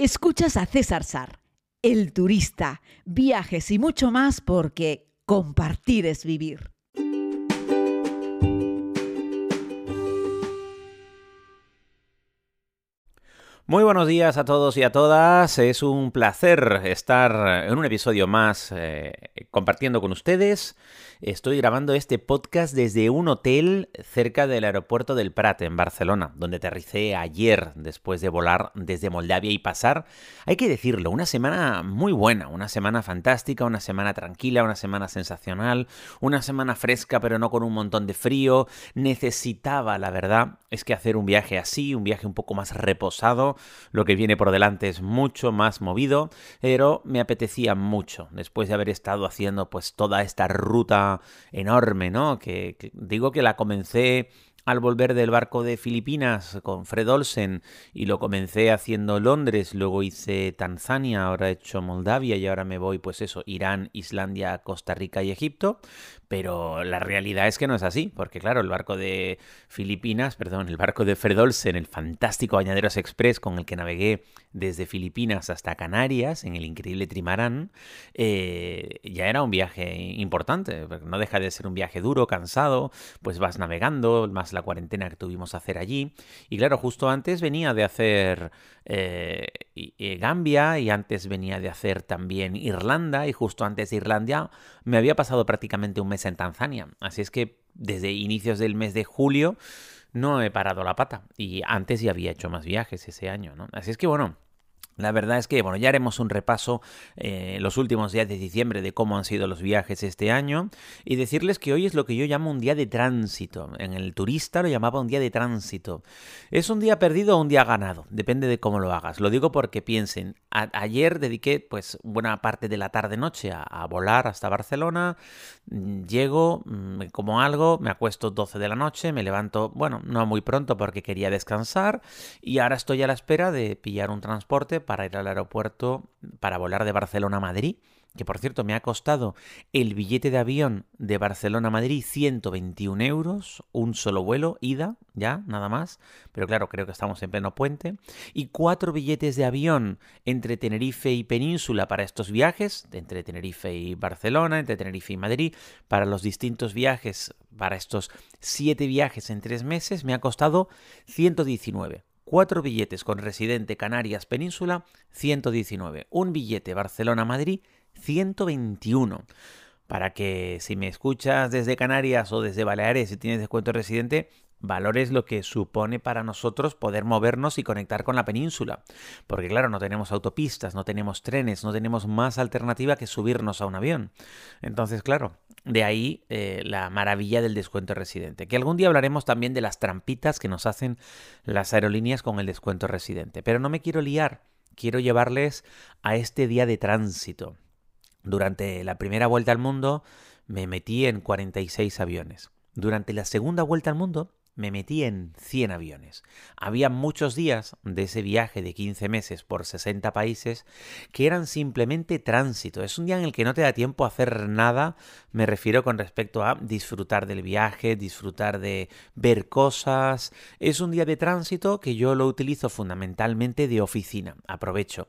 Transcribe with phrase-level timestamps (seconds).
[0.00, 1.40] Escuchas a César Sar,
[1.82, 6.70] el turista, viajes y mucho más porque compartir es vivir.
[13.66, 15.58] Muy buenos días a todos y a todas.
[15.58, 19.12] Es un placer estar en un episodio más eh,
[19.50, 20.76] compartiendo con ustedes.
[21.20, 26.58] Estoy grabando este podcast desde un hotel cerca del aeropuerto del Prat, en Barcelona, donde
[26.58, 30.04] aterricé ayer después de volar desde Moldavia y pasar,
[30.44, 35.08] hay que decirlo, una semana muy buena, una semana fantástica, una semana tranquila, una semana
[35.08, 35.88] sensacional,
[36.20, 38.68] una semana fresca pero no con un montón de frío.
[38.94, 43.56] Necesitaba, la verdad, es que hacer un viaje así, un viaje un poco más reposado.
[43.92, 46.28] Lo que viene por delante es mucho más movido,
[46.60, 49.37] pero me apetecía mucho después de haber estado haciendo
[49.70, 51.20] pues toda esta ruta
[51.52, 52.38] enorme, ¿no?
[52.38, 54.30] Que, digo que la comencé
[54.68, 57.62] al volver del barco de Filipinas con Fred Olsen
[57.94, 62.76] y lo comencé haciendo Londres, luego hice Tanzania, ahora he hecho Moldavia y ahora me
[62.76, 65.80] voy pues eso, Irán, Islandia, Costa Rica y Egipto,
[66.28, 70.68] pero la realidad es que no es así, porque claro, el barco de Filipinas, perdón,
[70.68, 75.48] el barco de Fred Olsen, el fantástico Bañaderos Express con el que navegué desde Filipinas
[75.48, 77.70] hasta Canarias, en el increíble Trimarán,
[78.12, 83.38] eh, ya era un viaje importante, no deja de ser un viaje duro, cansado, pues
[83.38, 86.14] vas navegando, más la cuarentena que tuvimos hacer allí,
[86.48, 88.50] y claro, justo antes venía de hacer
[88.84, 89.46] eh,
[90.18, 94.50] Gambia y antes venía de hacer también Irlanda, y justo antes de Irlanda
[94.84, 98.92] me había pasado prácticamente un mes en Tanzania, así es que desde inicios del mes
[98.92, 99.56] de julio,
[100.12, 101.22] no he parado la pata.
[101.36, 103.68] Y antes ya había hecho más viajes ese año, ¿no?
[103.72, 104.36] Así es que bueno,
[104.98, 106.82] la verdad es que, bueno, ya haremos un repaso
[107.16, 110.70] eh, los últimos días de diciembre de cómo han sido los viajes este año
[111.04, 113.70] y decirles que hoy es lo que yo llamo un día de tránsito.
[113.78, 116.02] En el turista lo llamaba un día de tránsito.
[116.50, 119.20] Es un día perdido o un día ganado, depende de cómo lo hagas.
[119.20, 124.48] Lo digo porque piensen, ayer dediqué pues buena parte de la tarde-noche a, volar hasta
[124.48, 125.16] Barcelona,
[125.70, 130.26] mm, llego, mm, como algo, me acuesto 12 de la noche, me levanto, bueno, no
[130.26, 132.00] muy pronto porque quería descansar
[132.40, 136.04] y ahora estoy a la espera de pillar un transporte para ir al aeropuerto
[136.40, 137.76] para volar de Barcelona a Madrid,
[138.16, 139.34] que por cierto me ha costado
[139.72, 145.42] el billete de avión de Barcelona a Madrid 121 euros, un solo vuelo, ida, ya,
[145.46, 146.00] nada más,
[146.32, 147.96] pero claro, creo que estamos en pleno puente,
[148.34, 153.94] y cuatro billetes de avión entre Tenerife y Península para estos viajes, entre Tenerife y
[153.94, 155.54] Barcelona, entre Tenerife y Madrid,
[155.86, 160.68] para los distintos viajes, para estos siete viajes en tres meses, me ha costado
[161.06, 162.04] 119.
[162.24, 166.08] Cuatro billetes con residente Canarias Península, 119.
[166.10, 167.60] Un billete Barcelona-Madrid,
[167.98, 169.24] 121.
[169.86, 174.28] Para que si me escuchas desde Canarias o desde Baleares y tienes descuento residente,
[174.60, 178.82] valores lo que supone para nosotros poder movernos y conectar con la península.
[179.26, 183.66] Porque claro, no tenemos autopistas, no tenemos trenes, no tenemos más alternativa que subirnos a
[183.66, 184.10] un avión.
[184.62, 185.32] Entonces, claro,
[185.64, 188.48] de ahí eh, la maravilla del descuento residente.
[188.48, 190.98] Que algún día hablaremos también de las trampitas que nos hacen
[191.44, 193.42] las aerolíneas con el descuento residente.
[193.42, 194.42] Pero no me quiero liar,
[194.74, 195.64] quiero llevarles
[196.02, 197.56] a este día de tránsito.
[198.28, 200.02] Durante la primera vuelta al mundo
[200.46, 202.50] me metí en 46 aviones.
[202.74, 206.24] Durante la segunda vuelta al mundo me metí en 100 aviones.
[206.56, 210.66] Había muchos días de ese viaje de 15 meses por 60 países
[211.12, 212.82] que eran simplemente tránsito.
[212.82, 214.96] Es un día en el que no te da tiempo a hacer nada,
[215.30, 220.32] me refiero con respecto a disfrutar del viaje, disfrutar de ver cosas.
[220.58, 224.34] Es un día de tránsito que yo lo utilizo fundamentalmente de oficina.
[224.48, 225.06] Aprovecho.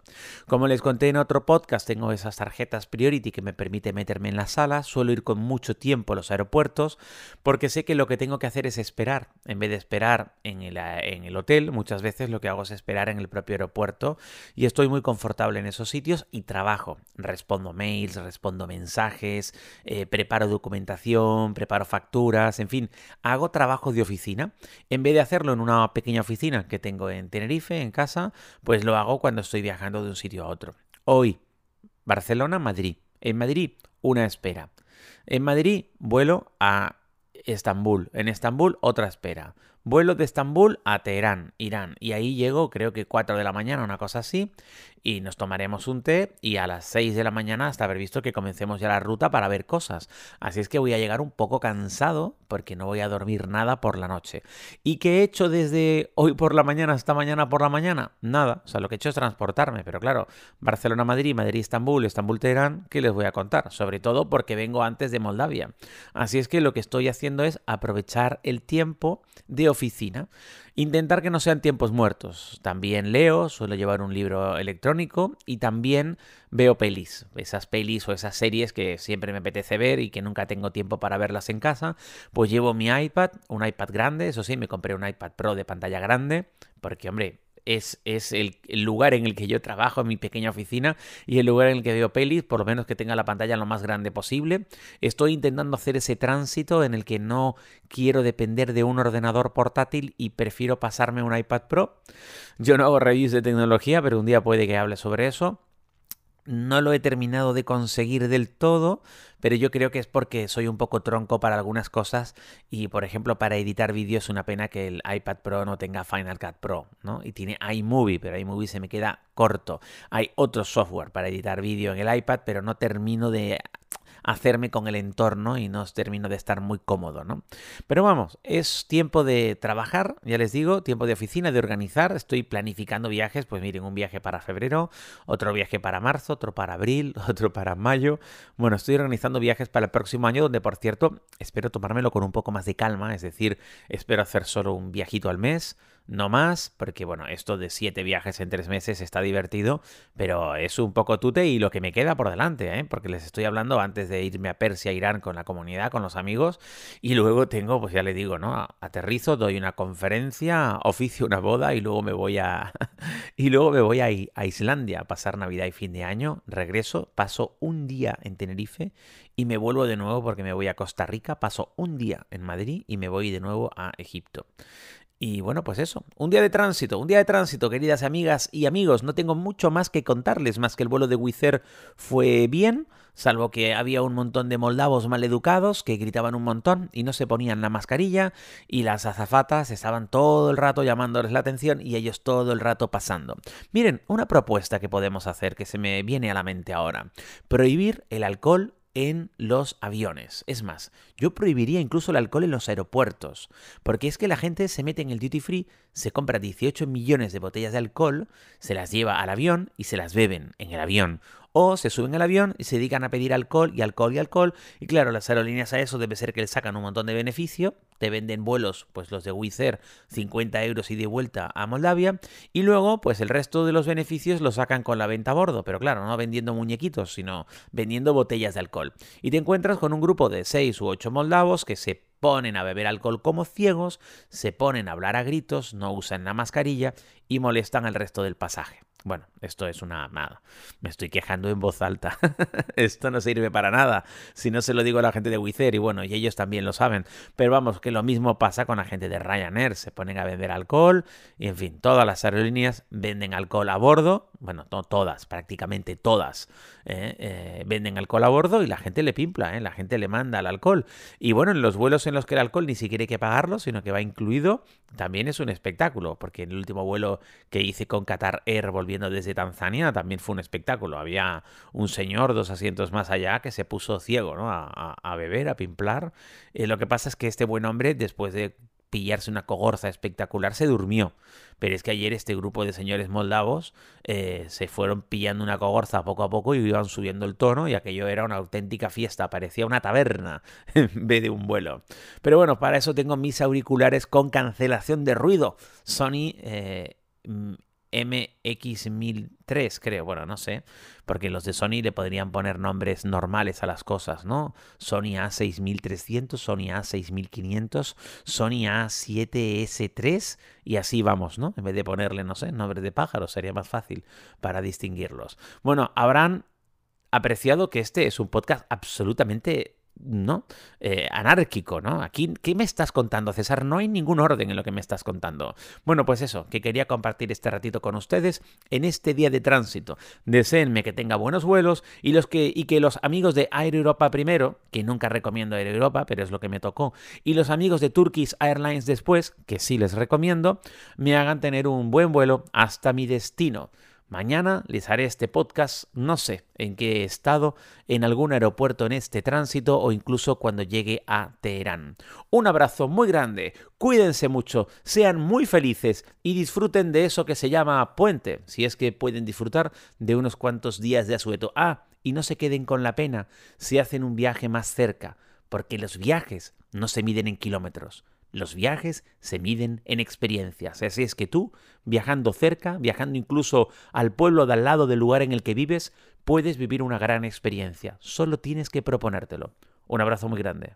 [0.47, 4.35] Como les conté en otro podcast, tengo esas tarjetas Priority que me permite meterme en
[4.35, 4.83] la sala.
[4.83, 6.99] Suelo ir con mucho tiempo a los aeropuertos
[7.41, 10.61] porque sé que lo que tengo que hacer es esperar en vez de esperar en
[10.61, 14.17] el, hotel, muchas veces lo que hago es esperar en el propio aeropuerto
[14.55, 16.97] y estoy muy confortable en esos sitios y trabajo.
[17.15, 19.53] Respondo mails, respondo mensajes,
[19.85, 22.89] eh, preparo documentación, preparo facturas, en fin,
[23.21, 24.53] hago trabajo de oficina.
[24.89, 28.33] En vez de hacerlo en una pequeña oficina que tengo en Tenerife, en casa,
[28.63, 30.75] pues lo hago cuando estoy viajando de un sitio a otro.
[31.05, 31.39] Hoy,
[32.05, 32.97] Barcelona, Madrid.
[33.21, 33.71] En Madrid,
[34.01, 34.69] una espera.
[35.25, 36.98] En Madrid, vuelo a
[37.51, 38.09] Estambul.
[38.13, 39.55] En Estambul, otra espera.
[39.83, 41.95] Vuelo de Estambul a Teherán, Irán.
[41.99, 44.51] Y ahí llego, creo que 4 de la mañana, una cosa así
[45.03, 48.21] y nos tomaremos un té y a las 6 de la mañana hasta haber visto
[48.21, 50.09] que comencemos ya la ruta para ver cosas.
[50.39, 53.79] Así es que voy a llegar un poco cansado porque no voy a dormir nada
[53.81, 54.43] por la noche.
[54.83, 58.11] ¿Y qué he hecho desde hoy por la mañana hasta mañana por la mañana?
[58.21, 58.61] Nada.
[58.65, 59.83] O sea, lo que he hecho es transportarme.
[59.83, 60.27] Pero claro,
[60.59, 63.71] Barcelona-Madrid, Madrid-Estambul, Estambul-Teherán, ¿qué les voy a contar?
[63.71, 65.71] Sobre todo porque vengo antes de Moldavia.
[66.13, 70.27] Así es que lo que estoy haciendo es aprovechar el tiempo de oficina.
[70.79, 72.61] Intentar que no sean tiempos muertos.
[72.61, 76.17] También leo, suelo llevar un libro electrónico y también
[76.51, 77.25] veo pelis.
[77.35, 80.97] Esas pelis o esas series que siempre me apetece ver y que nunca tengo tiempo
[80.97, 81.97] para verlas en casa.
[82.31, 85.65] Pues llevo mi iPad, un iPad grande, eso sí, me compré un iPad Pro de
[85.65, 86.45] pantalla grande,
[86.79, 87.41] porque hombre,
[87.75, 91.67] es, el, lugar en el que yo trabajo en mi pequeña oficina y el lugar
[91.67, 94.11] en el que veo pelis, por lo menos que tenga la pantalla lo más grande
[94.11, 94.65] posible.
[95.01, 97.55] Estoy intentando hacer ese tránsito en el que no
[97.87, 102.01] quiero depender de un ordenador portátil y prefiero pasarme un iPad Pro.
[102.57, 105.61] Yo no hago reviews de tecnología, pero un día puede que hable sobre eso.
[106.45, 109.01] No lo he terminado de conseguir del todo,
[109.39, 112.35] pero yo creo que es porque soy un poco tronco para algunas cosas
[112.69, 116.03] y, por ejemplo, para editar vídeos es una pena que el iPad Pro no tenga
[116.03, 117.21] Final Cut Pro, ¿no?
[117.23, 119.79] Y tiene iMovie, pero iMovie se me queda corto.
[120.09, 123.59] Hay otro software para editar vídeo en el iPad, pero no termino de
[124.23, 127.43] hacerme con el entorno y no termino de estar muy cómodo, ¿no?
[127.87, 132.11] Pero vamos, es tiempo de trabajar, ya les digo, tiempo de oficina, de organizar.
[132.11, 134.89] Estoy planificando viajes, pues miren, un viaje para febrero,
[135.25, 138.19] otro viaje para marzo, otro para abril, otro para mayo.
[138.57, 142.31] Bueno, estoy organizando viajes para el próximo año, donde por cierto, espero tomármelo con un
[142.31, 145.77] poco más de calma, es decir, espero hacer solo un viajito al mes
[146.09, 149.81] no más, porque bueno, esto de siete viajes en tres meses está divertido,
[150.17, 152.83] pero es un poco tute y lo que me queda por delante, ¿eh?
[152.83, 156.15] porque les estoy hablando antes de irme a Persia, Irán con la comunidad, con los
[156.15, 156.59] amigos,
[157.01, 158.67] y luego tengo, pues ya le digo, ¿no?
[158.81, 162.73] Aterrizo, doy una conferencia, oficio una boda y luego me voy a
[163.37, 167.11] y luego me voy a, a Islandia a pasar Navidad y fin de año, regreso,
[167.13, 168.93] paso un día en Tenerife
[169.35, 172.41] y me vuelvo de nuevo porque me voy a Costa Rica, paso un día en
[172.41, 174.47] Madrid y me voy de nuevo a Egipto.
[175.21, 178.67] Y bueno, pues eso, un día de tránsito, un día de tránsito, queridas amigas y
[178.67, 179.03] amigos.
[179.03, 181.61] No tengo mucho más que contarles, más que el vuelo de Wizz
[181.97, 186.89] fue bien, salvo que había un montón de moldavos mal educados que gritaban un montón
[186.93, 188.31] y no se ponían la mascarilla,
[188.65, 192.89] y las azafatas estaban todo el rato llamándoles la atención y ellos todo el rato
[192.89, 193.35] pasando.
[193.73, 197.11] Miren, una propuesta que podemos hacer que se me viene a la mente ahora:
[197.49, 198.73] prohibir el alcohol
[199.07, 200.43] en los aviones.
[200.45, 203.49] Es más, yo prohibiría incluso el alcohol en los aeropuertos,
[203.81, 207.31] porque es que la gente se mete en el duty free, se compra 18 millones
[207.31, 208.27] de botellas de alcohol,
[208.59, 212.15] se las lleva al avión y se las beben en el avión o se suben
[212.15, 214.53] al avión y se dedican a pedir alcohol y alcohol y alcohol.
[214.79, 217.75] Y claro, las aerolíneas a eso debe ser que le sacan un montón de beneficio.
[217.97, 222.19] Te venden vuelos, pues los de Wizz Air, 50 euros y de vuelta a Moldavia.
[222.53, 225.63] Y luego, pues el resto de los beneficios los sacan con la venta a bordo.
[225.63, 228.93] Pero claro, no vendiendo muñequitos, sino vendiendo botellas de alcohol.
[229.21, 232.63] Y te encuentras con un grupo de 6 u 8 moldavos que se ponen a
[232.63, 233.99] beber alcohol como ciegos,
[234.29, 236.93] se ponen a hablar a gritos, no usan la mascarilla
[237.27, 238.88] y molestan al resto del pasaje.
[239.05, 240.41] Bueno, esto es una nada.
[240.81, 242.17] Me estoy quejando en voz alta.
[242.75, 244.03] esto no sirve para nada.
[244.33, 246.65] Si no se lo digo a la gente de Wizz y bueno, y ellos también
[246.65, 247.05] lo saben.
[247.37, 249.75] Pero vamos, que lo mismo pasa con la gente de Ryanair.
[249.75, 251.05] Se ponen a vender alcohol
[251.37, 254.28] y en fin, todas las aerolíneas venden alcohol a bordo.
[254.41, 256.47] Bueno, no todas, prácticamente todas
[256.85, 257.13] ¿eh?
[257.19, 259.59] Eh, venden alcohol a bordo y la gente le pimpla, ¿eh?
[259.59, 260.85] la gente le manda el alcohol.
[261.19, 263.59] Y bueno, en los vuelos en los que el alcohol ni siquiera hay que pagarlo,
[263.59, 264.63] sino que va incluido,
[264.95, 266.15] también es un espectáculo.
[266.15, 270.33] Porque en el último vuelo que hice con Qatar Air volviendo desde Tanzania también fue
[270.33, 270.97] un espectáculo.
[270.97, 274.49] Había un señor dos asientos más allá que se puso ciego ¿no?
[274.49, 276.13] a, a, beber, a pimplar.
[276.53, 278.55] Lo que pasa es que este buen hombre, después de
[278.89, 281.13] pillarse una cogorza espectacular, se durmió.
[281.59, 286.03] Pero es que ayer este grupo de señores moldavos eh, se fueron pillando una cogorza
[286.03, 289.65] poco a poco y iban subiendo el tono y aquello era una auténtica fiesta, parecía
[289.65, 290.41] una taberna
[290.73, 291.83] en vez de un vuelo.
[292.21, 295.57] Pero bueno, para eso tengo mis auriculares con cancelación de ruido.
[295.83, 296.95] Sony eh,
[297.91, 300.63] MX1003, creo, bueno, no sé,
[301.05, 304.53] porque los de Sony le podrían poner nombres normales a las cosas, ¿no?
[304.77, 311.53] Sony A6300, Sony A6500, Sony A7S3 y así vamos, ¿no?
[311.57, 314.05] En vez de ponerle, no sé, nombres de pájaros, sería más fácil
[314.39, 315.37] para distinguirlos.
[315.63, 316.45] Bueno, habrán
[317.11, 320.45] apreciado que este es un podcast absolutamente ¿no?
[320.79, 322.01] Eh, anárquico, ¿no?
[322.01, 323.65] Aquí, ¿qué me estás contando, César?
[323.65, 325.55] No hay ningún orden en lo que me estás contando.
[325.85, 329.97] Bueno, pues eso, que quería compartir este ratito con ustedes en este día de tránsito.
[330.25, 334.09] Deseenme que tenga buenos vuelos y, los que, y que los amigos de Air Europa
[334.11, 336.93] primero, que nunca recomiendo Air Europa, pero es lo que me tocó,
[337.23, 340.61] y los amigos de Turkish Airlines después, que sí les recomiendo,
[340.97, 343.69] me hagan tener un buen vuelo hasta mi destino.
[344.09, 347.55] Mañana les haré este podcast, no sé en qué estado,
[347.87, 351.95] en algún aeropuerto en este tránsito o incluso cuando llegue a Teherán.
[352.31, 357.51] Un abrazo muy grande, cuídense mucho, sean muy felices y disfruten de eso que se
[357.51, 361.51] llama puente, si es que pueden disfrutar de unos cuantos días de asueto.
[361.55, 365.17] Ah, y no se queden con la pena si hacen un viaje más cerca,
[365.49, 370.81] porque los viajes no se miden en kilómetros, Los viajes se miden en experiencias.
[370.83, 371.51] Así es que tú,
[371.83, 375.93] viajando cerca, viajando incluso al pueblo de al lado del lugar en el que vives,
[376.25, 377.97] puedes vivir una gran experiencia.
[377.99, 379.53] Solo tienes que proponértelo.
[379.87, 380.75] Un abrazo muy grande.